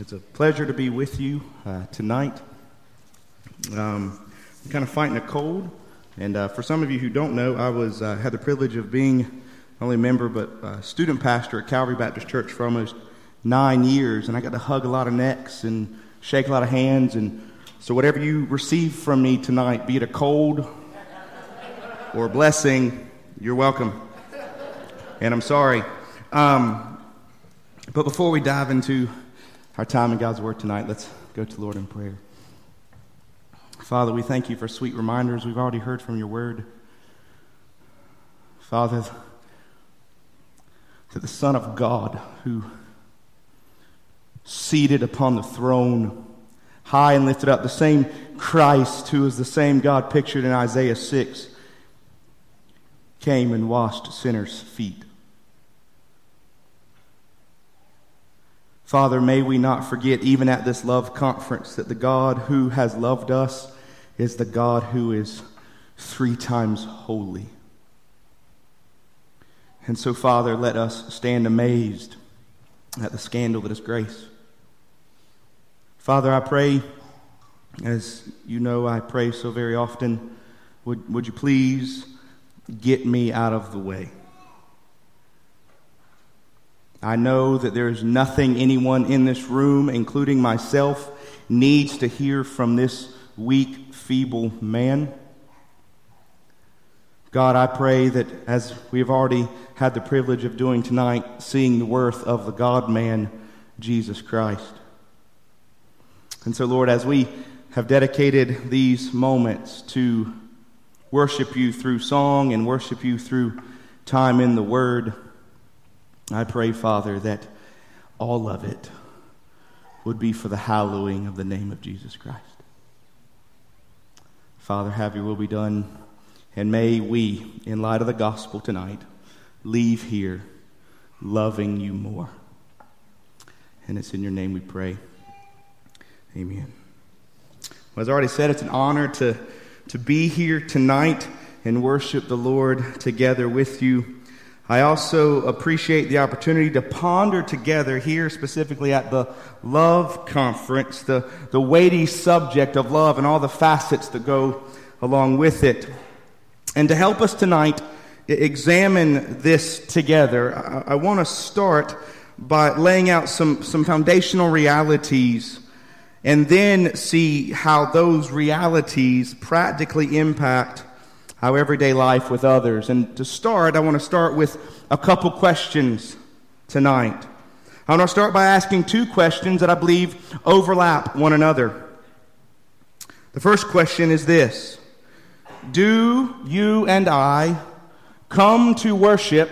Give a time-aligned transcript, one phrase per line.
[0.00, 2.40] It's a pleasure to be with you uh, tonight.
[3.72, 4.20] Um,
[4.64, 5.68] I'm kind of fighting a cold,
[6.16, 8.76] and uh, for some of you who don't know, I was uh, had the privilege
[8.76, 9.26] of being not
[9.80, 12.94] only a member but uh, student pastor at Calvary Baptist Church for almost
[13.42, 16.62] nine years, and I got to hug a lot of necks and shake a lot
[16.62, 20.64] of hands, and so whatever you receive from me tonight, be it a cold
[22.14, 23.10] or a blessing,
[23.40, 24.00] you're welcome.
[25.20, 25.82] And I'm sorry.
[26.30, 27.02] Um,
[27.92, 29.08] but before we dive into
[29.78, 32.18] our time in God's Word tonight, let's go to Lord in prayer.
[33.78, 35.46] Father, we thank you for sweet reminders.
[35.46, 36.64] We've already heard from your Word.
[38.58, 39.04] Father,
[41.12, 42.64] to the Son of God, who
[44.42, 46.26] seated upon the throne,
[46.82, 48.06] high and lifted up, the same
[48.36, 51.48] Christ who is the same God pictured in Isaiah 6,
[53.20, 55.04] came and washed sinners' feet.
[58.88, 62.94] Father, may we not forget, even at this love conference, that the God who has
[62.94, 63.70] loved us
[64.16, 65.42] is the God who is
[65.98, 67.44] three times holy.
[69.86, 72.16] And so, Father, let us stand amazed
[73.02, 74.24] at the scandal that is grace.
[75.98, 76.80] Father, I pray,
[77.84, 80.34] as you know, I pray so very often,
[80.86, 82.06] would, would you please
[82.80, 84.08] get me out of the way?
[87.02, 91.10] I know that there is nothing anyone in this room, including myself,
[91.48, 95.12] needs to hear from this weak, feeble man.
[97.30, 99.46] God, I pray that as we have already
[99.76, 103.30] had the privilege of doing tonight, seeing the worth of the God man,
[103.78, 104.72] Jesus Christ.
[106.44, 107.28] And so, Lord, as we
[107.72, 110.32] have dedicated these moments to
[111.10, 113.60] worship you through song and worship you through
[114.04, 115.12] time in the Word,
[116.30, 117.46] I pray, Father, that
[118.18, 118.90] all of it
[120.04, 122.38] would be for the hallowing of the name of Jesus Christ.
[124.58, 125.96] Father, have your will be done.
[126.54, 129.00] And may we, in light of the gospel tonight,
[129.64, 130.42] leave here
[131.22, 132.28] loving you more.
[133.86, 134.98] And it's in your name we pray.
[136.36, 136.72] Amen.
[137.94, 139.36] Well, as I already said, it's an honor to,
[139.88, 141.26] to be here tonight
[141.64, 144.17] and worship the Lord together with you.
[144.70, 151.26] I also appreciate the opportunity to ponder together here, specifically at the Love Conference, the,
[151.52, 154.62] the weighty subject of love and all the facets that go
[155.00, 155.88] along with it.
[156.76, 157.80] And to help us tonight
[158.28, 161.96] examine this together, I, I want to start
[162.38, 165.60] by laying out some, some foundational realities
[166.24, 170.84] and then see how those realities practically impact
[171.40, 172.90] our everyday life with others.
[172.90, 174.56] And to start, I want to start with
[174.90, 176.16] a couple questions
[176.66, 177.26] tonight.
[177.86, 181.84] I want to start by asking two questions that I believe overlap one another.
[183.32, 184.78] The first question is this
[185.70, 187.60] Do you and I
[188.28, 189.48] come to worship,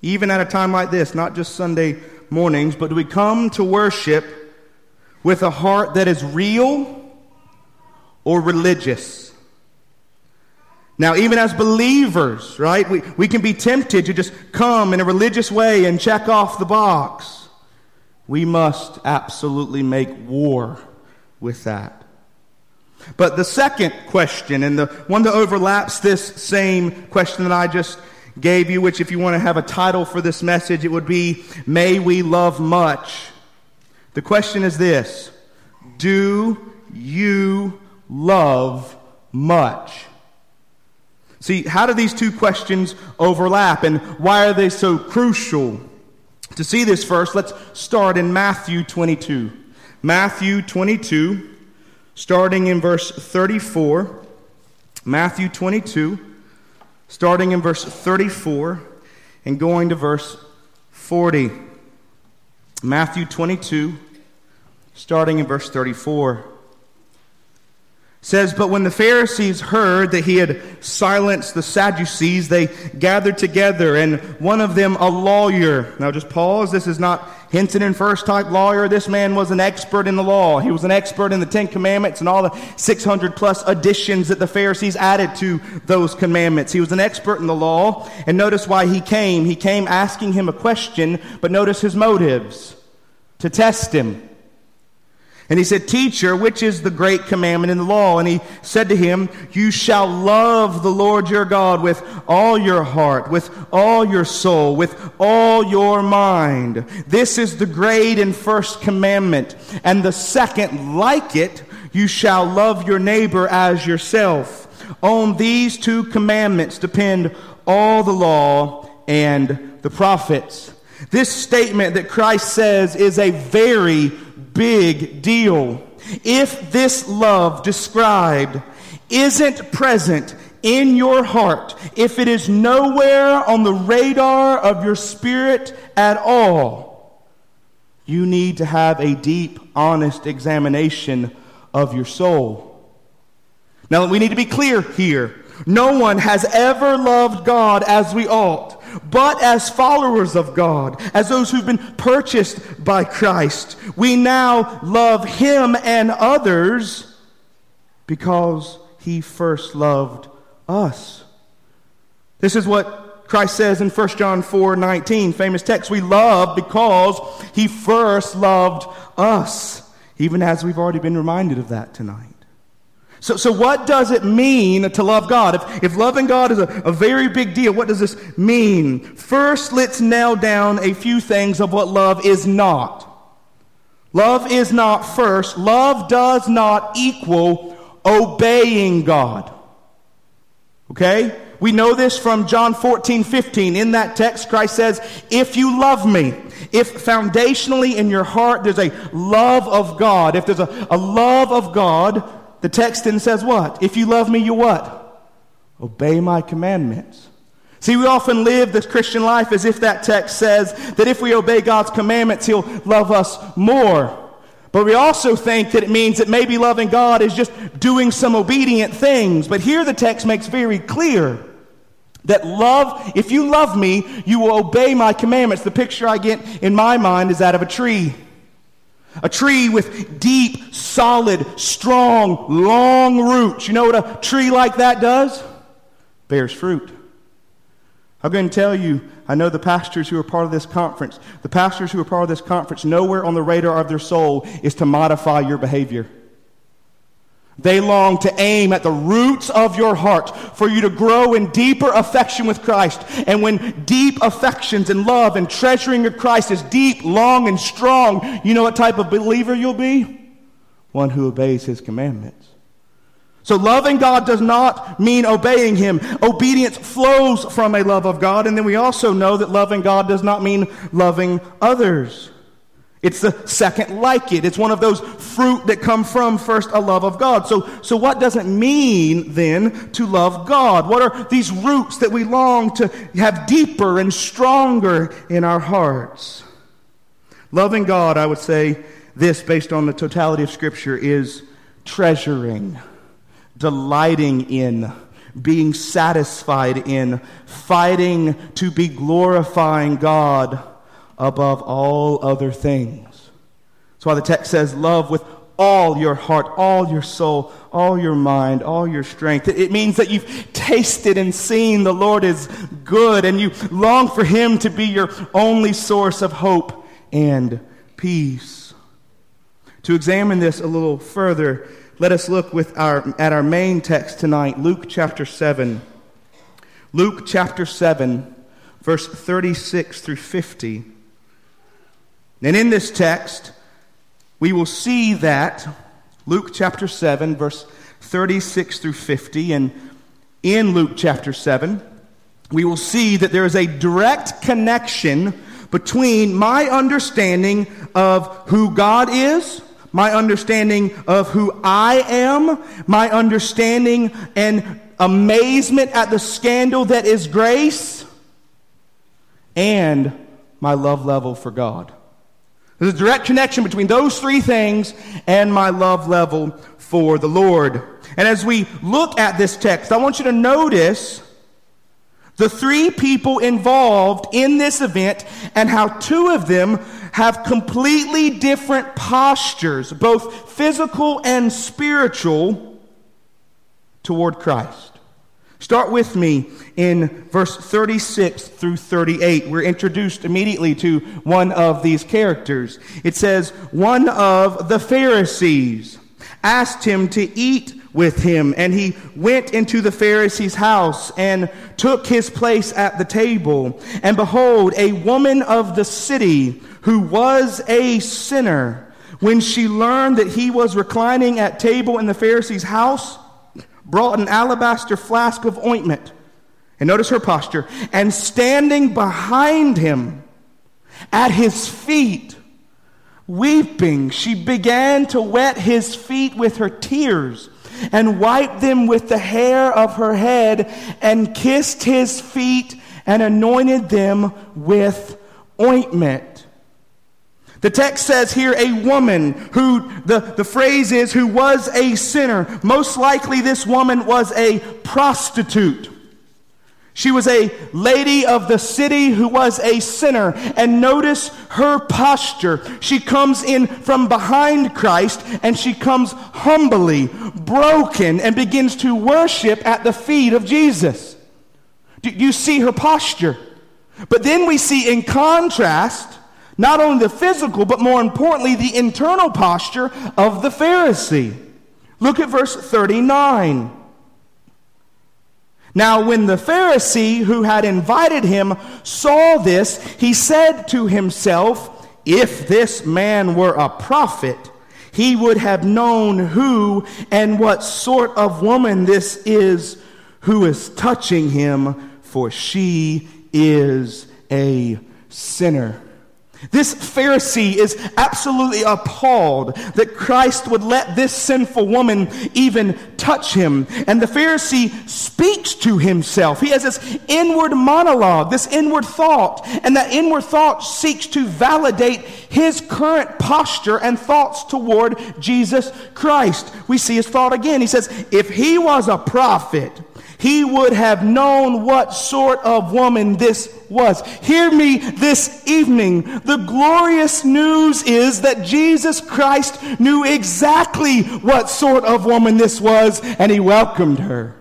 [0.00, 3.62] even at a time like this, not just Sunday mornings, but do we come to
[3.62, 4.24] worship
[5.22, 7.12] with a heart that is real
[8.24, 9.21] or religious?
[10.98, 15.04] Now, even as believers, right, we, we can be tempted to just come in a
[15.04, 17.48] religious way and check off the box.
[18.28, 20.78] We must absolutely make war
[21.40, 22.02] with that.
[23.16, 27.98] But the second question, and the one that overlaps this same question that I just
[28.38, 31.06] gave you, which if you want to have a title for this message, it would
[31.06, 33.26] be May We Love Much.
[34.14, 35.30] The question is this
[35.98, 38.96] Do you love
[39.32, 40.06] much?
[41.42, 45.80] See, how do these two questions overlap and why are they so crucial?
[46.54, 49.50] To see this first, let's start in Matthew 22.
[50.04, 51.50] Matthew 22,
[52.14, 54.24] starting in verse 34.
[55.04, 56.16] Matthew 22,
[57.08, 58.80] starting in verse 34
[59.44, 60.36] and going to verse
[60.92, 61.50] 40.
[62.84, 63.98] Matthew 22,
[64.94, 66.51] starting in verse 34
[68.22, 73.96] says, But when the Pharisees heard that he had silenced the Sadducees, they gathered together,
[73.96, 75.92] and one of them, a lawyer.
[75.98, 76.70] Now just pause.
[76.70, 78.88] This is not Hinton and First type lawyer.
[78.88, 80.60] This man was an expert in the law.
[80.60, 84.38] He was an expert in the Ten Commandments and all the 600 plus additions that
[84.38, 86.72] the Pharisees added to those commandments.
[86.72, 88.08] He was an expert in the law.
[88.26, 89.44] And notice why he came.
[89.44, 92.76] He came asking him a question, but notice his motives
[93.40, 94.28] to test him.
[95.52, 98.18] And he said, Teacher, which is the great commandment in the law?
[98.18, 102.82] And he said to him, You shall love the Lord your God with all your
[102.82, 106.76] heart, with all your soul, with all your mind.
[107.06, 109.54] This is the great and first commandment.
[109.84, 111.62] And the second, like it,
[111.92, 114.96] you shall love your neighbor as yourself.
[115.02, 120.72] On these two commandments depend all the law and the prophets.
[121.10, 124.12] This statement that Christ says is a very
[124.54, 125.86] big deal.
[126.24, 128.60] If this love described
[129.08, 135.74] isn't present in your heart, if it is nowhere on the radar of your spirit
[135.96, 136.92] at all,
[138.04, 141.34] you need to have a deep, honest examination
[141.72, 142.68] of your soul.
[143.90, 145.44] Now, we need to be clear here.
[145.66, 151.28] No one has ever loved God as we ought, but as followers of God, as
[151.28, 157.14] those who've been purchased by Christ, we now love Him and others
[158.06, 160.28] because He first loved
[160.68, 161.24] us.
[162.40, 165.90] This is what Christ says in 1 John 4 19, famous text.
[165.90, 167.20] We love because
[167.54, 168.86] He first loved
[169.16, 172.31] us, even as we've already been reminded of that tonight.
[173.22, 175.54] So, so what does it mean to love God?
[175.54, 178.98] If, if loving God is a, a very big deal, what does this mean?
[179.14, 183.08] First, let's nail down a few things of what love is not.
[184.12, 185.56] Love is not first.
[185.56, 189.54] Love does not equal obeying God.
[190.90, 191.40] Okay?
[191.60, 193.76] We know this from John 14, 15.
[193.76, 196.34] In that text, Christ says, If you love me,
[196.72, 201.52] if foundationally in your heart there's a love of God, if there's a, a love
[201.52, 203.82] of God, the text then says what?
[203.82, 205.00] If you love me, you what?
[205.80, 207.28] Obey my commandments.
[207.80, 211.34] See, we often live this Christian life as if that text says that if we
[211.34, 214.18] obey God's commandments, He'll love us more.
[214.70, 218.36] But we also think that it means that maybe loving God is just doing some
[218.36, 219.48] obedient things.
[219.48, 221.44] But here the text makes very clear
[222.24, 225.64] that love, if you love me, you will obey my commandments.
[225.64, 228.14] The picture I get in my mind is that of a tree.
[229.22, 233.68] A tree with deep, solid, strong, long roots.
[233.68, 235.42] You know what a tree like that does?
[236.28, 236.90] Bears fruit.
[238.22, 241.18] I'm going to tell you, I know the pastors who are part of this conference,
[241.42, 244.46] the pastors who are part of this conference, nowhere on the radar of their soul
[244.62, 246.08] is to modify your behavior.
[247.62, 251.50] They long to aim at the roots of your heart for you to grow in
[251.50, 253.02] deeper affection with Christ.
[253.26, 258.40] And when deep affections and love and treasuring of Christ is deep, long, and strong,
[258.44, 260.18] you know what type of believer you'll be?
[260.90, 262.48] One who obeys his commandments.
[263.44, 266.00] So loving God does not mean obeying Him.
[266.22, 268.46] Obedience flows from a love of God.
[268.46, 272.30] And then we also know that loving God does not mean loving others.
[273.02, 274.44] It's the second like it.
[274.44, 277.48] It's one of those fruit that come from first a love of God.
[277.48, 280.88] So, so what does it mean then to love God?
[280.88, 286.44] What are these roots that we long to have deeper and stronger in our hearts?
[287.50, 288.84] Loving God, I would say
[289.16, 291.42] this based on the totality of Scripture, is
[291.84, 292.78] treasuring,
[293.58, 294.92] delighting in,
[295.40, 300.62] being satisfied in, fighting to be glorifying God
[301.18, 303.30] above all other things.
[303.94, 305.22] That's why the text says, Love with
[305.58, 309.48] all your heart, all your soul, all your mind, all your strength.
[309.48, 312.48] It means that you've tasted and seen the Lord is
[312.84, 317.60] good and you long for Him to be your only source of hope and
[317.96, 318.74] peace.
[319.84, 324.18] To examine this a little further, let us look with our, at our main text
[324.18, 325.80] tonight, Luke chapter 7.
[326.92, 328.34] Luke chapter 7,
[328.80, 330.91] verse 36 through 50.
[332.42, 333.52] And in this text,
[334.40, 335.66] we will see that
[336.26, 337.64] Luke chapter 7, verse
[338.00, 339.90] 36 through 50, and
[340.42, 341.80] in Luke chapter 7,
[342.50, 349.08] we will see that there is a direct connection between my understanding of who God
[349.10, 357.06] is, my understanding of who I am, my understanding and amazement at the scandal that
[357.06, 358.04] is grace,
[359.54, 360.12] and
[360.60, 361.92] my love level for God.
[362.78, 364.94] There's a direct connection between those three things
[365.26, 367.82] and my love level for the Lord.
[368.16, 371.22] And as we look at this text, I want you to notice
[372.36, 375.24] the three people involved in this event
[375.54, 376.80] and how two of them
[377.12, 382.80] have completely different postures, both physical and spiritual,
[384.02, 384.91] toward Christ.
[385.62, 389.46] Start with me in verse 36 through 38.
[389.46, 392.80] We're introduced immediately to one of these characters.
[393.04, 396.00] It says, One of the Pharisees
[396.42, 402.08] asked him to eat with him, and he went into the Pharisee's house and took
[402.08, 403.80] his place at the table.
[404.02, 410.26] And behold, a woman of the city who was a sinner, when she learned that
[410.26, 413.16] he was reclining at table in the Pharisee's house,
[413.92, 416.12] brought an alabaster flask of ointment.
[416.80, 417.68] And notice her posture.
[417.92, 420.24] And standing behind him
[421.12, 422.34] at his feet,
[423.26, 427.50] weeping, she began to wet his feet with her tears
[427.92, 430.72] and wiped them with the hair of her head
[431.02, 435.18] and kissed his feet and anointed them with
[435.60, 436.31] ointment.
[437.62, 442.60] The text says here a woman who, the, the phrase is, who was a sinner.
[442.62, 445.88] Most likely this woman was a prostitute.
[446.92, 450.32] She was a lady of the city who was a sinner.
[450.56, 452.60] And notice her posture.
[452.80, 459.64] She comes in from behind Christ and she comes humbly, broken, and begins to worship
[459.64, 461.16] at the feet of Jesus.
[462.02, 463.38] Do you see her posture?
[464.08, 466.18] But then we see in contrast,
[466.62, 471.34] not only the physical, but more importantly, the internal posture of the Pharisee.
[471.98, 473.68] Look at verse 39.
[475.74, 478.54] Now, when the Pharisee who had invited him
[478.84, 484.38] saw this, he said to himself, If this man were a prophet,
[484.92, 489.82] he would have known who and what sort of woman this is
[490.20, 494.78] who is touching him, for she is a
[495.08, 495.82] sinner.
[496.50, 503.66] This Pharisee is absolutely appalled that Christ would let this sinful woman even touch him.
[503.86, 506.40] And the Pharisee speaks to himself.
[506.40, 509.46] He has this inward monologue, this inward thought.
[509.62, 516.52] And that inward thought seeks to validate his current posture and thoughts toward Jesus Christ.
[516.66, 517.60] We see his thought again.
[517.60, 519.72] He says, If he was a prophet,
[520.22, 524.06] he would have known what sort of woman this was.
[524.18, 526.02] Hear me this evening.
[526.02, 533.00] The glorious news is that Jesus Christ knew exactly what sort of woman this was,
[533.02, 534.36] and he welcomed her.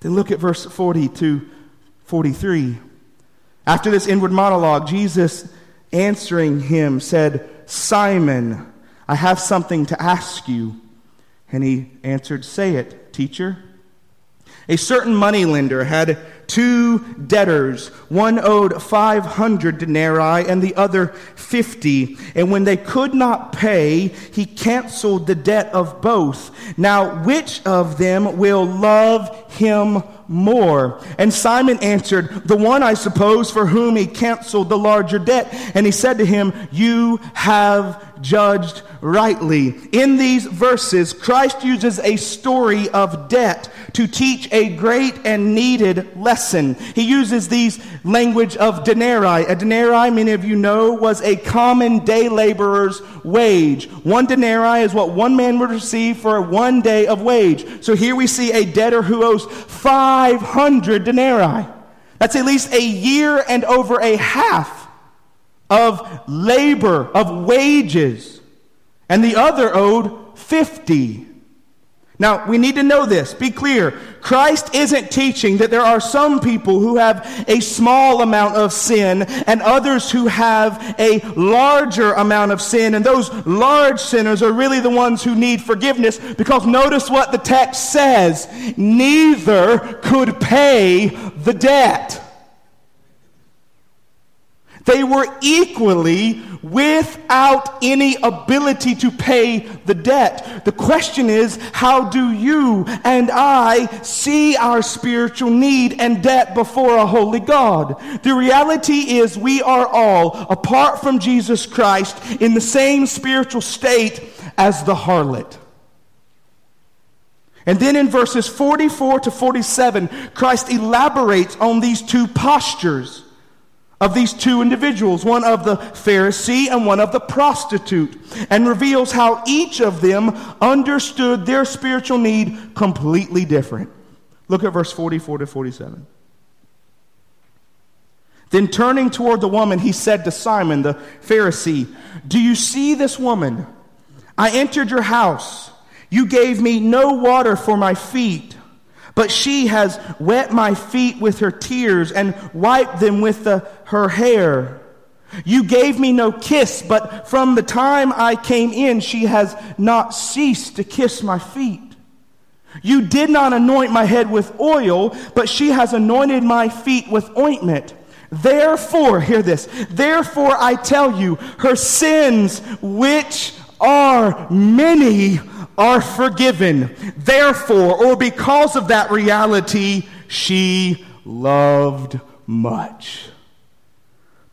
[0.00, 1.46] Then look at verse 40 to
[2.04, 2.78] 43.
[3.66, 5.46] After this inward monologue, Jesus
[5.92, 8.72] answering him said, Simon,
[9.06, 10.80] I have something to ask you.
[11.52, 13.56] And he answered, Say it teacher.
[14.68, 17.88] A certain moneylender had two debtors.
[18.08, 22.16] One owed 500 denarii and the other 50.
[22.34, 26.50] And when they could not pay, he canceled the debt of both.
[26.78, 31.00] Now, which of them will love him more?
[31.18, 35.48] And Simon answered, The one, I suppose, for whom he canceled the larger debt.
[35.74, 39.74] And he said to him, You have judged rightly.
[39.92, 46.16] In these verses, Christ uses a story of debt to teach a great and needed
[46.36, 46.74] lesson.
[46.94, 49.46] He uses these language of denarii.
[49.46, 53.88] A denarii, many of you know, was a common day laborer's wage.
[54.04, 57.82] One denarii is what one man would receive for one day of wage.
[57.82, 61.66] So here we see a debtor who owes 500 denarii.
[62.18, 64.88] That's at least a year and over a half
[65.70, 68.42] of labor, of wages,
[69.08, 71.26] and the other owed 50.
[72.18, 73.34] Now, we need to know this.
[73.34, 73.90] Be clear.
[74.22, 79.22] Christ isn't teaching that there are some people who have a small amount of sin
[79.22, 82.94] and others who have a larger amount of sin.
[82.94, 87.38] And those large sinners are really the ones who need forgiveness because notice what the
[87.38, 88.48] text says.
[88.76, 92.25] Neither could pay the debt.
[94.86, 100.64] They were equally without any ability to pay the debt.
[100.64, 106.96] The question is, how do you and I see our spiritual need and debt before
[106.96, 108.00] a holy God?
[108.22, 114.22] The reality is we are all, apart from Jesus Christ, in the same spiritual state
[114.56, 115.58] as the harlot.
[117.68, 123.25] And then in verses 44 to 47, Christ elaborates on these two postures
[124.00, 128.16] of these two individuals, one of the Pharisee and one of the prostitute,
[128.50, 133.90] and reveals how each of them understood their spiritual need completely different.
[134.48, 136.06] Look at verse 44 to 47.
[138.50, 141.92] Then turning toward the woman, he said to Simon the Pharisee,
[142.26, 143.66] Do you see this woman?
[144.38, 145.70] I entered your house.
[146.10, 148.55] You gave me no water for my feet
[149.16, 154.08] But she has wet my feet with her tears and wiped them with the, her
[154.08, 154.80] hair.
[155.44, 160.14] You gave me no kiss, but from the time I came in, she has not
[160.14, 161.80] ceased to kiss my feet.
[162.82, 167.36] You did not anoint my head with oil, but she has anointed my feet with
[167.36, 167.94] ointment.
[168.30, 175.40] Therefore, hear this, therefore I tell you, her sins, which are many,
[175.76, 176.94] are forgiven.
[177.16, 183.28] Therefore, or because of that reality, she loved much.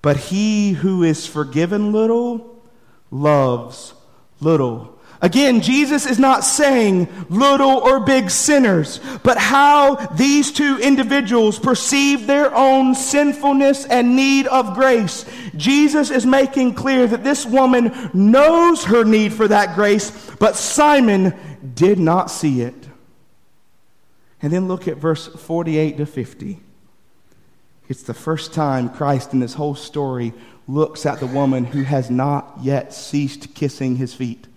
[0.01, 2.61] But he who is forgiven little
[3.09, 3.93] loves
[4.41, 4.92] little.
[5.23, 12.27] Again, Jesus is not saying little or big sinners, but how these two individuals perceive
[12.27, 15.25] their own sinfulness and need of grace.
[15.55, 21.33] Jesus is making clear that this woman knows her need for that grace, but Simon
[21.73, 22.75] did not see it.
[24.41, 26.59] And then look at verse 48 to 50.
[27.87, 30.33] It's the first time Christ in this whole story
[30.67, 34.47] looks at the woman who has not yet ceased kissing his feet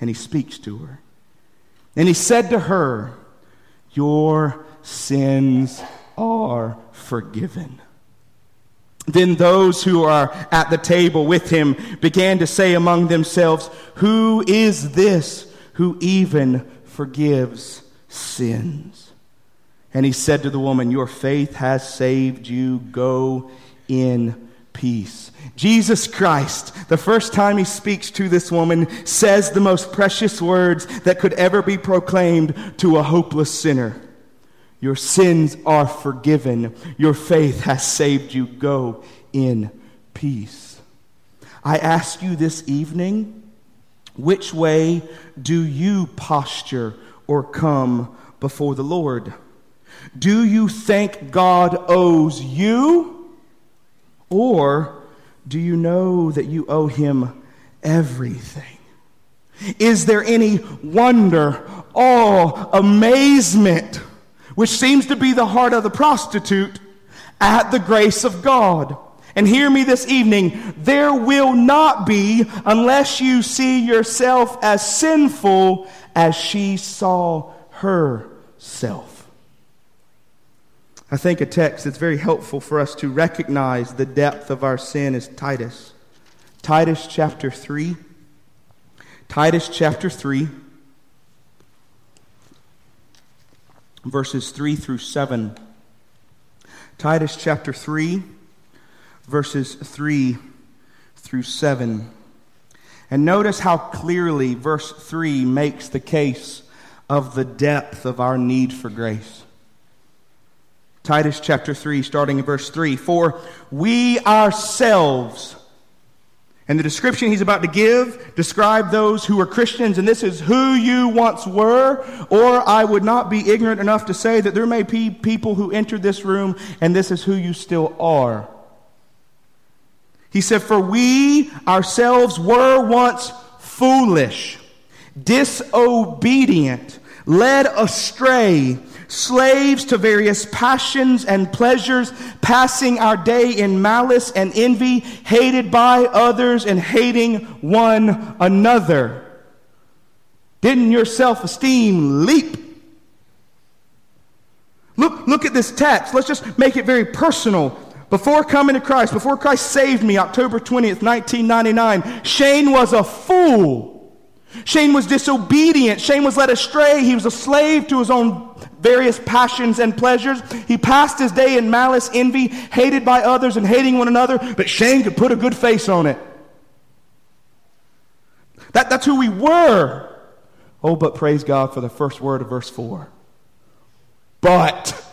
[0.00, 1.00] and he speaks to her.
[1.96, 3.12] And he said to her,
[3.92, 5.82] Your sins
[6.16, 7.80] are forgiven.
[9.06, 14.44] Then those who are at the table with him began to say among themselves, Who
[14.46, 19.10] is this who even forgives sins?
[19.92, 22.78] And he said to the woman, Your faith has saved you.
[22.78, 23.50] Go
[23.88, 25.29] in peace.
[25.56, 30.86] Jesus Christ, the first time he speaks to this woman, says the most precious words
[31.00, 34.00] that could ever be proclaimed to a hopeless sinner.
[34.80, 36.74] Your sins are forgiven.
[36.96, 38.46] Your faith has saved you.
[38.46, 39.70] Go in
[40.14, 40.80] peace.
[41.62, 43.42] I ask you this evening,
[44.16, 45.02] which way
[45.40, 46.94] do you posture
[47.26, 49.34] or come before the Lord?
[50.18, 53.36] Do you think God owes you?
[54.30, 54.99] Or
[55.50, 57.42] do you know that you owe him
[57.82, 58.78] everything?
[59.80, 63.96] Is there any wonder, awe, amazement,
[64.54, 66.78] which seems to be the heart of the prostitute,
[67.40, 68.96] at the grace of God?
[69.34, 75.90] And hear me this evening, there will not be unless you see yourself as sinful
[76.14, 79.09] as she saw herself.
[81.12, 84.78] I think a text that's very helpful for us to recognize the depth of our
[84.78, 85.92] sin is Titus.
[86.62, 87.96] Titus chapter 3.
[89.28, 90.48] Titus chapter 3,
[94.04, 95.56] verses 3 through 7.
[96.98, 98.24] Titus chapter 3,
[99.28, 100.36] verses 3
[101.16, 102.10] through 7.
[103.08, 106.62] And notice how clearly verse 3 makes the case
[107.08, 109.44] of the depth of our need for grace.
[111.02, 112.96] Titus chapter 3, starting in verse 3.
[112.96, 115.56] For we ourselves,
[116.68, 120.38] and the description he's about to give, describe those who are Christians, and this is
[120.38, 124.66] who you once were, or I would not be ignorant enough to say that there
[124.66, 128.48] may be people who entered this room, and this is who you still are.
[130.30, 134.58] He said, For we ourselves were once foolish,
[135.20, 138.78] disobedient, led astray
[139.10, 146.04] slaves to various passions and pleasures, passing our day in malice and envy, hated by
[146.04, 149.26] others and hating one another.
[150.60, 152.56] Didn't your self esteem leap?
[154.96, 156.14] Look, look at this text.
[156.14, 157.78] Let's just make it very personal.
[158.10, 163.99] Before coming to Christ, before Christ saved me, October 20th, 1999, Shane was a fool.
[164.64, 166.00] Shane was disobedient.
[166.00, 167.04] Shane was led astray.
[167.04, 170.40] He was a slave to his own various passions and pleasures.
[170.66, 174.68] He passed his day in malice, envy, hated by others, and hating one another, but
[174.68, 176.18] Shane could put a good face on it.
[178.72, 180.08] That, that's who we were.
[180.82, 183.08] Oh, but praise God for the first word of verse 4.
[184.40, 185.09] But.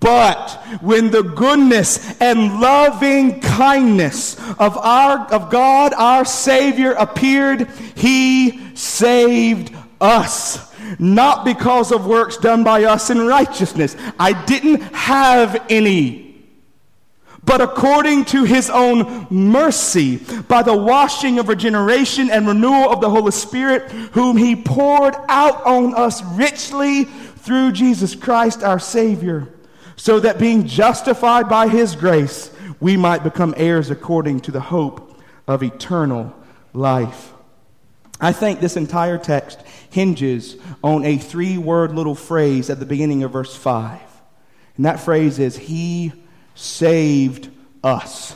[0.00, 8.74] But when the goodness and loving kindness of our of God our savior appeared he
[8.74, 10.68] saved us.
[10.98, 13.96] Not because of works done by us in righteousness.
[14.18, 16.26] I didn't have any.
[17.44, 20.16] But according to his own mercy,
[20.48, 25.64] by the washing of regeneration and renewal of the Holy Spirit, whom he poured out
[25.64, 29.48] on us richly through Jesus Christ our Savior
[30.00, 35.20] so that being justified by his grace, we might become heirs according to the hope
[35.46, 36.34] of eternal
[36.72, 37.34] life.
[38.18, 39.60] I think this entire text
[39.90, 44.00] hinges on a three word little phrase at the beginning of verse 5.
[44.78, 46.14] And that phrase is, He
[46.54, 47.50] saved
[47.84, 48.34] us.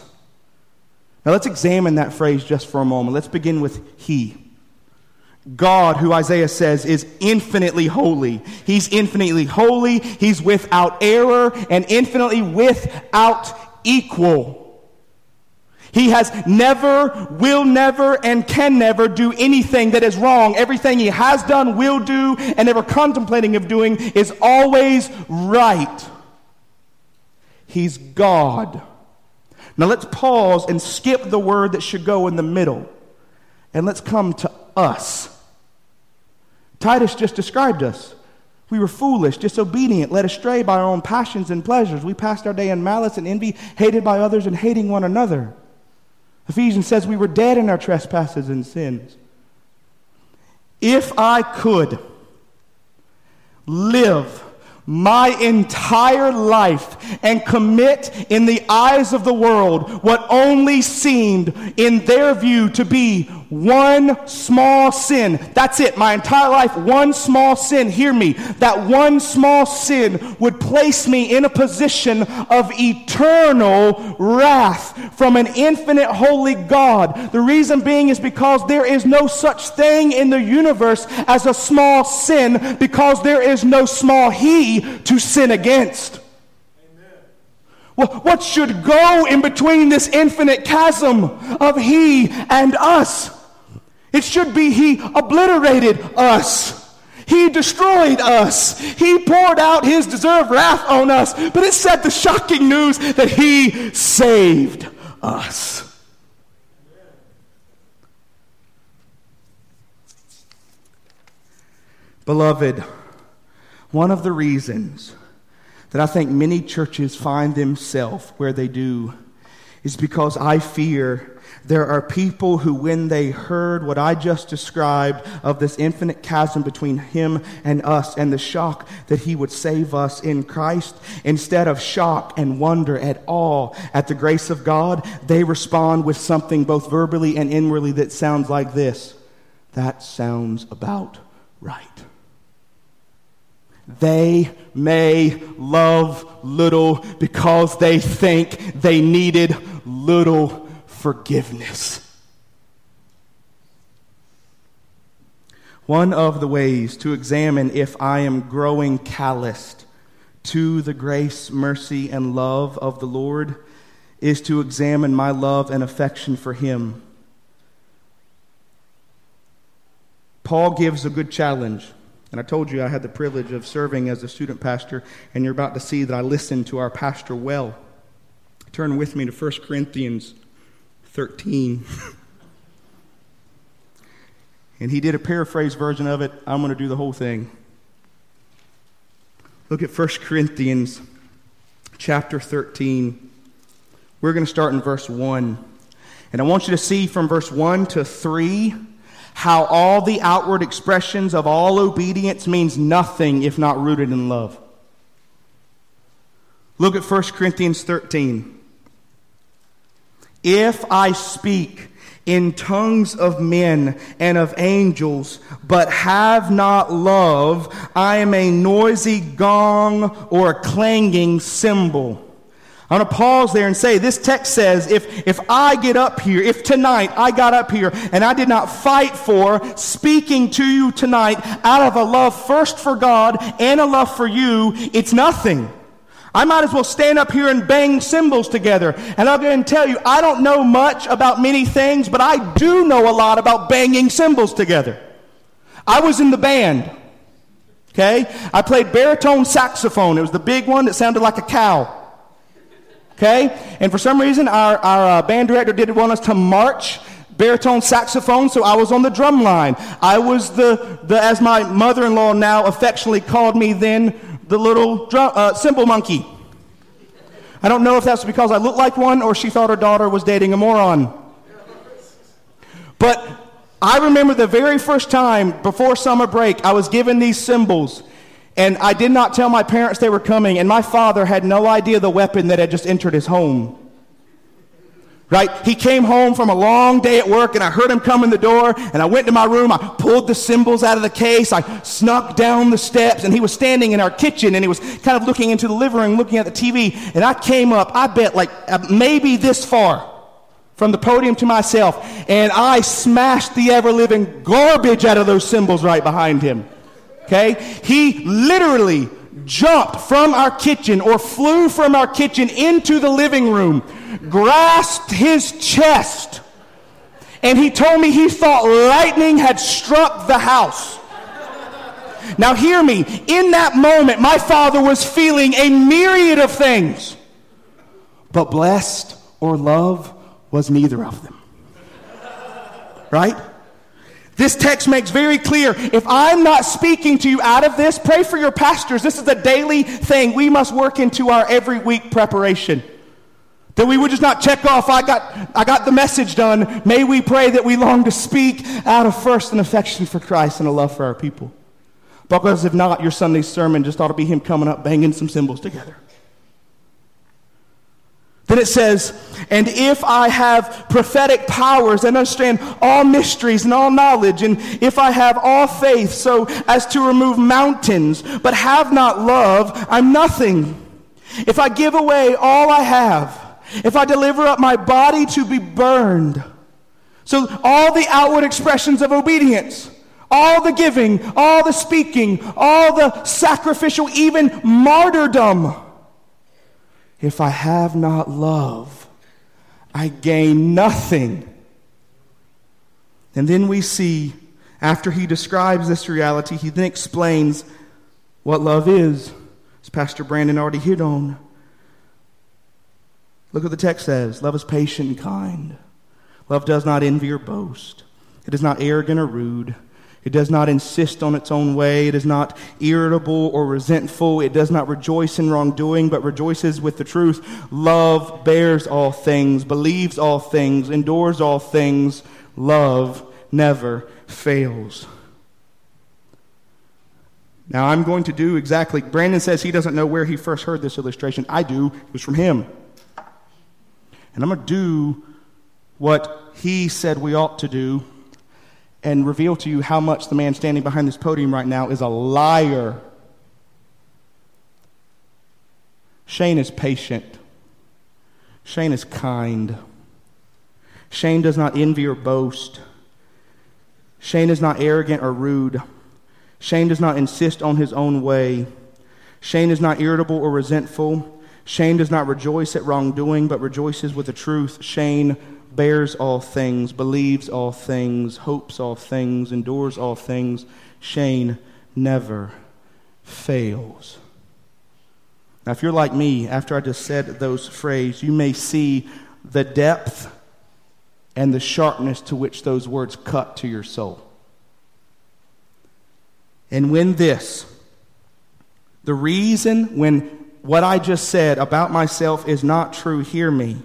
[1.25, 3.15] Now let's examine that phrase just for a moment.
[3.15, 4.44] Let's begin with He.
[5.57, 8.43] God, who Isaiah says is infinitely holy.
[8.65, 13.53] He's infinitely holy, He's without error, and infinitely without
[13.85, 14.65] equal.
[15.93, 20.57] He has never, will never, and can never do anything that is wrong.
[20.57, 26.09] Everything he has done, will do, and ever contemplating of doing is always right.
[27.67, 28.83] He's God.
[29.77, 32.89] Now let's pause and skip the word that should go in the middle.
[33.73, 35.34] And let's come to us.
[36.81, 38.15] Titus just described us.
[38.71, 42.05] We were foolish, disobedient, led astray by our own passions and pleasures.
[42.05, 45.55] We passed our day in malice and envy, hated by others and hating one another.
[46.49, 49.17] Ephesians says we were dead in our trespasses and sins.
[50.81, 51.99] If I could
[53.67, 54.43] live
[54.87, 62.05] my entire life and commit in the eyes of the world what only seemed in
[62.05, 63.31] their view to be
[63.63, 65.39] one small sin.
[65.55, 65.97] That's it.
[65.97, 67.91] My entire life, one small sin.
[67.91, 68.33] Hear me.
[68.59, 75.49] That one small sin would place me in a position of eternal wrath from an
[75.55, 77.33] infinite holy God.
[77.33, 81.55] The reason being is because there is no such thing in the universe as a
[81.55, 86.21] small sin because there is no small he to sin against.
[87.97, 91.25] What should go in between this infinite chasm
[91.61, 93.31] of He and us?
[94.15, 96.81] It should be He obliterated us.
[97.27, 98.79] He destroyed us.
[98.79, 101.35] He poured out His deserved wrath on us.
[101.35, 104.89] But it said the shocking news that He saved
[105.21, 105.91] us.
[112.25, 112.85] Beloved,
[113.91, 115.17] one of the reasons
[115.91, 119.15] that I think many churches find themselves where they do
[119.83, 121.34] is because I fear
[121.67, 126.63] there are people who, when they heard what I just described of this infinite chasm
[126.63, 131.67] between him and us and the shock that he would save us in Christ, instead
[131.67, 136.65] of shock and wonder at all at the grace of God, they respond with something
[136.65, 139.15] both verbally and inwardly that sounds like this
[139.73, 141.19] That sounds about
[141.61, 141.89] right.
[144.01, 150.64] They may love little because they think they needed little
[151.05, 152.01] forgiveness.
[155.85, 159.85] One of the ways to examine if I am growing calloused
[160.45, 163.57] to the grace, mercy, and love of the Lord
[164.23, 167.03] is to examine my love and affection for Him.
[170.43, 171.87] Paul gives a good challenge.
[172.33, 175.45] And I told you I had the privilege of serving as a student pastor, and
[175.45, 177.77] you're about to see that I listened to our pastor well.
[178.73, 180.33] Turn with me to 1 Corinthians
[181.15, 181.85] 13.
[184.81, 186.33] and he did a paraphrase version of it.
[186.45, 187.51] I'm going to do the whole thing.
[189.71, 191.01] Look at 1 Corinthians
[191.99, 193.31] chapter 13.
[194.21, 195.65] We're going to start in verse 1.
[196.33, 198.75] And I want you to see from verse 1 to 3
[199.35, 204.59] how all the outward expressions of all obedience means nothing if not rooted in love.
[206.79, 208.54] Look at 1 Corinthians 13.
[210.45, 211.89] If I speak
[212.27, 219.21] in tongues of men and of angels, but have not love, I am a noisy
[219.21, 222.21] gong or a clanging cymbal.
[222.91, 226.21] I want to pause there and say this text says if, if I get up
[226.21, 230.65] here, if tonight I got up here and I did not fight for speaking to
[230.65, 235.15] you tonight out of a love first for God and a love for you, it's
[235.15, 235.71] nothing.
[236.35, 238.95] I might as well stand up here and bang cymbals together.
[239.17, 242.55] And I'll go and tell you, I don't know much about many things, but I
[242.55, 245.01] do know a lot about banging cymbals together.
[245.87, 246.91] I was in the band.
[247.91, 248.27] Okay?
[248.53, 250.19] I played baritone saxophone.
[250.19, 252.03] It was the big one that sounded like a cow.
[253.13, 253.77] Okay?
[253.79, 256.99] And for some reason, our, our uh, band director didn't want us to march
[257.37, 259.77] baritone saxophone, so I was on the drum line.
[260.01, 264.59] I was the, the as my mother in law now affectionately called me then, the
[264.59, 266.25] little drum, uh, cymbal monkey.
[267.61, 270.09] I don't know if that's because I looked like one or she thought her daughter
[270.09, 271.13] was dating a moron.
[273.01, 273.19] But
[273.83, 278.05] I remember the very first time before summer break, I was given these cymbals.
[278.57, 281.67] And I did not tell my parents they were coming, and my father had no
[281.67, 283.77] idea the weapon that had just entered his home.
[285.35, 285.51] Right?
[285.67, 288.31] He came home from a long day at work and I heard him come in
[288.31, 289.73] the door and I went to my room.
[289.73, 291.53] I pulled the cymbals out of the case.
[291.53, 294.79] I snuck down the steps and he was standing in our kitchen and he was
[294.79, 296.95] kind of looking into the living room, looking at the TV.
[297.17, 300.09] And I came up, I bet like uh, maybe this far
[300.77, 301.97] from the podium to myself
[302.31, 306.65] and I smashed the ever living garbage out of those cymbals right behind him.
[307.25, 307.55] Okay?
[307.83, 309.09] He literally
[309.47, 313.83] jumped from our kitchen or flew from our kitchen into the living room
[314.31, 316.41] grasped his chest,
[317.43, 320.99] and he told me he thought lightning had struck the house.
[322.39, 323.05] Now, hear me.
[323.27, 327.17] In that moment, my father was feeling a myriad of things,
[328.33, 330.13] but blessed or love
[330.51, 331.39] was neither of them.
[333.11, 333.37] Right?
[334.37, 338.25] This text makes very clear if I'm not speaking to you out of this, pray
[338.25, 339.03] for your pastors.
[339.03, 342.83] This is a daily thing we must work into our every week preparation.
[343.77, 346.83] That we would just not check off, I got, I got the message done.
[346.85, 350.61] May we pray that we long to speak out of first an affection for Christ
[350.61, 351.53] and a love for our people.
[352.29, 355.29] Because if not, your Sunday sermon just ought to be him coming up banging some
[355.29, 355.97] cymbals together.
[358.47, 359.19] Then it says,
[359.51, 364.99] and if I have prophetic powers and understand all mysteries and all knowledge, and if
[364.99, 370.81] I have all faith so as to remove mountains, but have not love, I'm nothing.
[371.39, 373.44] If I give away all I have,
[373.77, 376.43] if I deliver up my body to be burned.
[377.25, 379.91] So, all the outward expressions of obedience,
[380.31, 385.75] all the giving, all the speaking, all the sacrificial, even martyrdom.
[387.21, 389.09] If I have not love,
[389.95, 391.49] I gain nothing.
[393.35, 394.35] And then we see,
[394.81, 397.65] after he describes this reality, he then explains
[398.43, 399.33] what love is,
[399.83, 401.39] as Pastor Brandon already hit on.
[403.55, 405.79] Look what the text says love is patient and kind.
[406.49, 408.03] Love does not envy or boast.
[408.47, 409.77] It is not arrogant or rude.
[410.25, 412.09] It does not insist on its own way.
[412.09, 414.41] It is not irritable or resentful.
[414.41, 417.47] It does not rejoice in wrongdoing, but rejoices with the truth.
[417.71, 422.23] Love bears all things, believes all things, endures all things.
[422.57, 425.07] Love never fails.
[427.69, 429.01] Now, I'm going to do exactly.
[429.01, 431.47] Brandon says he doesn't know where he first heard this illustration.
[431.49, 431.87] I do.
[431.87, 432.67] It was from him.
[434.35, 435.23] And I'm going to do
[435.99, 438.05] what he said we ought to do
[439.03, 442.01] and reveal to you how much the man standing behind this podium right now is
[442.01, 443.01] a liar.
[446.27, 447.25] Shane is patient.
[448.65, 449.77] Shane is kind.
[451.11, 452.81] Shane does not envy or boast.
[454.19, 455.83] Shane is not arrogant or rude.
[456.59, 458.67] Shane does not insist on his own way.
[459.41, 461.34] Shane is not irritable or resentful.
[461.65, 464.83] Shane does not rejoice at wrongdoing, but rejoices with the truth.
[464.83, 465.37] Shane
[465.73, 470.67] bears all things, believes all things, hopes all things, endures all things.
[471.01, 471.59] Shane
[471.97, 472.53] never
[473.23, 474.19] fails.
[475.67, 479.09] Now, if you're like me, after I just said those phrases, you may see
[479.45, 480.31] the depth
[481.35, 484.21] and the sharpness to which those words cut to your soul.
[486.71, 487.67] And when this,
[489.05, 493.77] the reason when what I just said about myself is not true, hear me.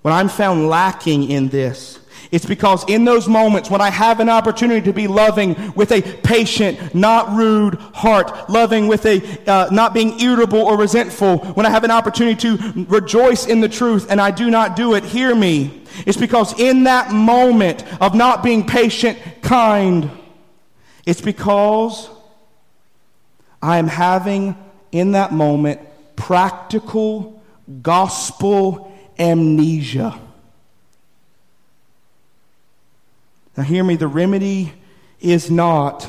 [0.00, 4.30] When I'm found lacking in this, it's because in those moments when I have an
[4.30, 9.92] opportunity to be loving with a patient, not rude heart, loving with a uh, not
[9.92, 14.22] being irritable or resentful, when I have an opportunity to rejoice in the truth and
[14.22, 15.82] I do not do it, hear me.
[16.06, 20.10] It's because in that moment of not being patient, kind,
[21.04, 22.08] it's because
[23.60, 24.56] I am having
[24.94, 25.80] in that moment
[26.14, 27.42] practical
[27.82, 30.16] gospel amnesia.
[33.56, 34.72] Now, hear me, the remedy
[35.20, 36.08] is not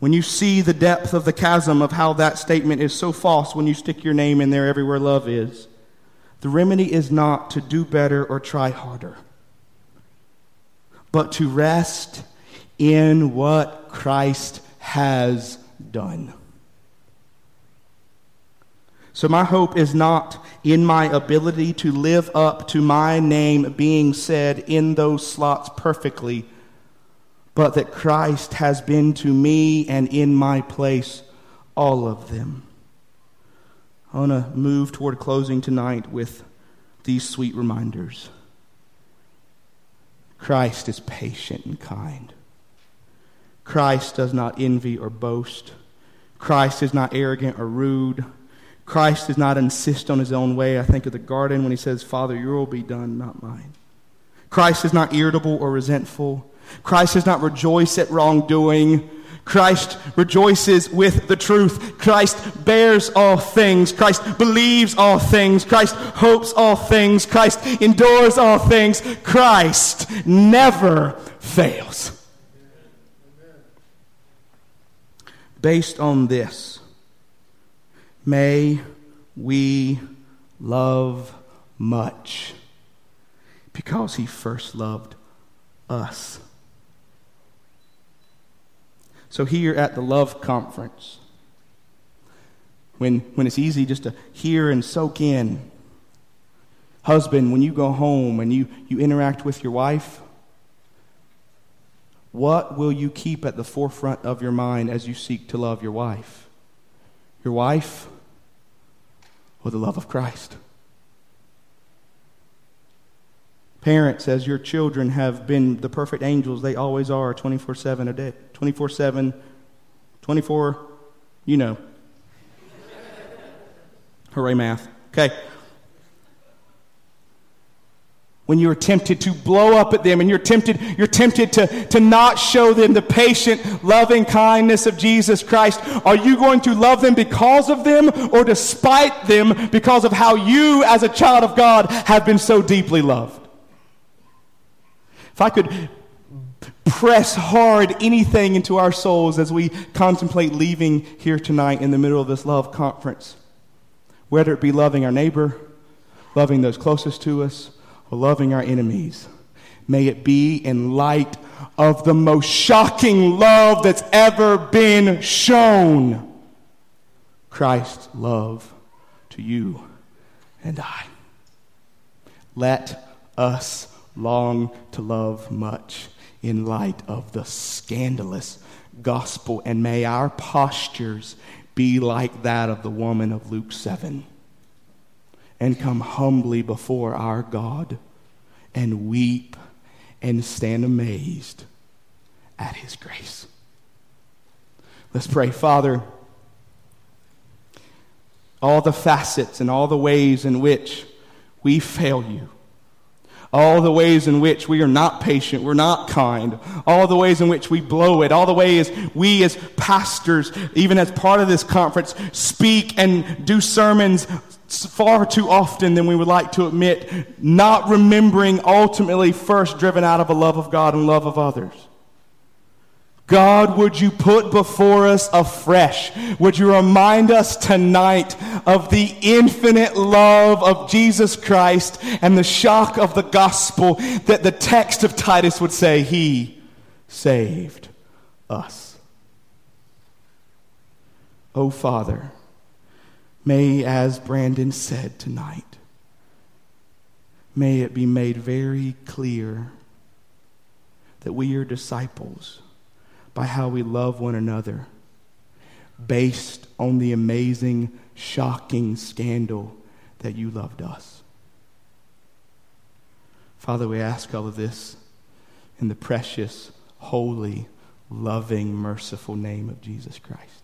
[0.00, 3.54] when you see the depth of the chasm of how that statement is so false
[3.54, 5.68] when you stick your name in there everywhere love is.
[6.40, 9.16] The remedy is not to do better or try harder,
[11.12, 12.24] but to rest
[12.76, 15.58] in what Christ has
[15.92, 16.34] done.
[19.14, 24.12] So, my hope is not in my ability to live up to my name being
[24.12, 26.44] said in those slots perfectly,
[27.54, 31.22] but that Christ has been to me and in my place
[31.76, 32.64] all of them.
[34.12, 36.42] I want to move toward closing tonight with
[37.04, 38.30] these sweet reminders.
[40.38, 42.32] Christ is patient and kind.
[43.62, 45.72] Christ does not envy or boast.
[46.38, 48.24] Christ is not arrogant or rude.
[48.86, 50.78] Christ does not insist on his own way.
[50.78, 53.72] I think of the garden when he says, Father, your will be done, not mine.
[54.50, 56.50] Christ is not irritable or resentful.
[56.82, 59.08] Christ does not rejoice at wrongdoing.
[59.44, 61.98] Christ rejoices with the truth.
[61.98, 63.92] Christ bears all things.
[63.92, 65.64] Christ believes all things.
[65.64, 67.26] Christ hopes all things.
[67.26, 69.02] Christ endures all things.
[69.22, 72.10] Christ never fails.
[75.60, 76.73] Based on this,
[78.24, 78.80] may
[79.36, 80.00] we
[80.60, 81.34] love
[81.78, 82.54] much
[83.72, 85.14] because he first loved
[85.88, 86.40] us.
[89.28, 91.18] So, here at the Love Conference,
[92.98, 95.70] when, when it's easy just to hear and soak in,
[97.02, 100.20] husband, when you go home and you, you interact with your wife,
[102.30, 105.82] what will you keep at the forefront of your mind as you seek to love
[105.82, 106.48] your wife?
[107.44, 108.06] Your wife
[109.64, 110.56] or the love of Christ?
[113.80, 118.12] Parents, as your children have been the perfect angels, they always are 24 7 a
[118.12, 118.32] day.
[118.54, 119.34] 24 7,
[120.22, 120.86] 24,
[121.44, 121.76] you know.
[124.32, 124.88] Hooray, math.
[125.08, 125.36] Okay.
[128.46, 132.00] When you're tempted to blow up at them and you're tempted, you're tempted to, to
[132.00, 137.00] not show them the patient, loving kindness of Jesus Christ, are you going to love
[137.00, 141.56] them because of them or despite them because of how you, as a child of
[141.56, 143.40] God, have been so deeply loved?
[145.32, 145.88] If I could
[146.84, 152.20] press hard anything into our souls as we contemplate leaving here tonight in the middle
[152.20, 153.36] of this love conference,
[154.28, 155.56] whether it be loving our neighbor,
[156.34, 157.70] loving those closest to us,
[158.10, 159.28] or loving our enemies,
[159.88, 161.36] may it be in light
[161.76, 166.32] of the most shocking love that's ever been shown
[167.50, 168.72] Christ's love
[169.30, 169.84] to you
[170.62, 171.06] and I.
[172.54, 176.08] Let us long to love much
[176.42, 178.58] in light of the scandalous
[179.02, 179.62] gospel.
[179.64, 181.36] And may our postures
[181.74, 184.24] be like that of the woman of Luke 7
[185.60, 187.98] and come humbly before our God
[188.74, 189.56] and weep
[190.20, 191.64] and stand amazed
[192.58, 193.46] at his grace.
[195.12, 195.50] Let's pray.
[195.50, 196.02] Father,
[198.60, 201.06] all the facets and all the ways in which
[201.62, 202.48] we fail you
[203.54, 207.40] all the ways in which we are not patient, we're not kind, all the ways
[207.40, 211.46] in which we blow it, all the ways we as pastors, even as part of
[211.46, 214.26] this conference, speak and do sermons
[214.86, 220.20] far too often than we would like to admit, not remembering ultimately first driven out
[220.20, 221.74] of a love of God and love of others.
[223.26, 226.12] God, would you put before us afresh?
[226.38, 232.98] Would you remind us tonight of the infinite love of Jesus Christ and the shock
[232.98, 233.94] of the gospel
[234.26, 236.62] that the text of Titus would say, He
[237.08, 237.88] saved
[238.50, 238.98] us.
[241.54, 242.32] Oh, Father,
[243.44, 245.76] may, as Brandon said tonight,
[247.54, 249.70] may it be made very clear
[251.20, 252.60] that we are disciples
[253.32, 254.86] by how we love one another
[256.04, 259.76] based on the amazing, shocking scandal
[260.20, 261.22] that you loved us.
[263.58, 264.96] Father, we ask all of this
[265.80, 267.66] in the precious, holy,
[268.10, 270.63] loving, merciful name of Jesus Christ.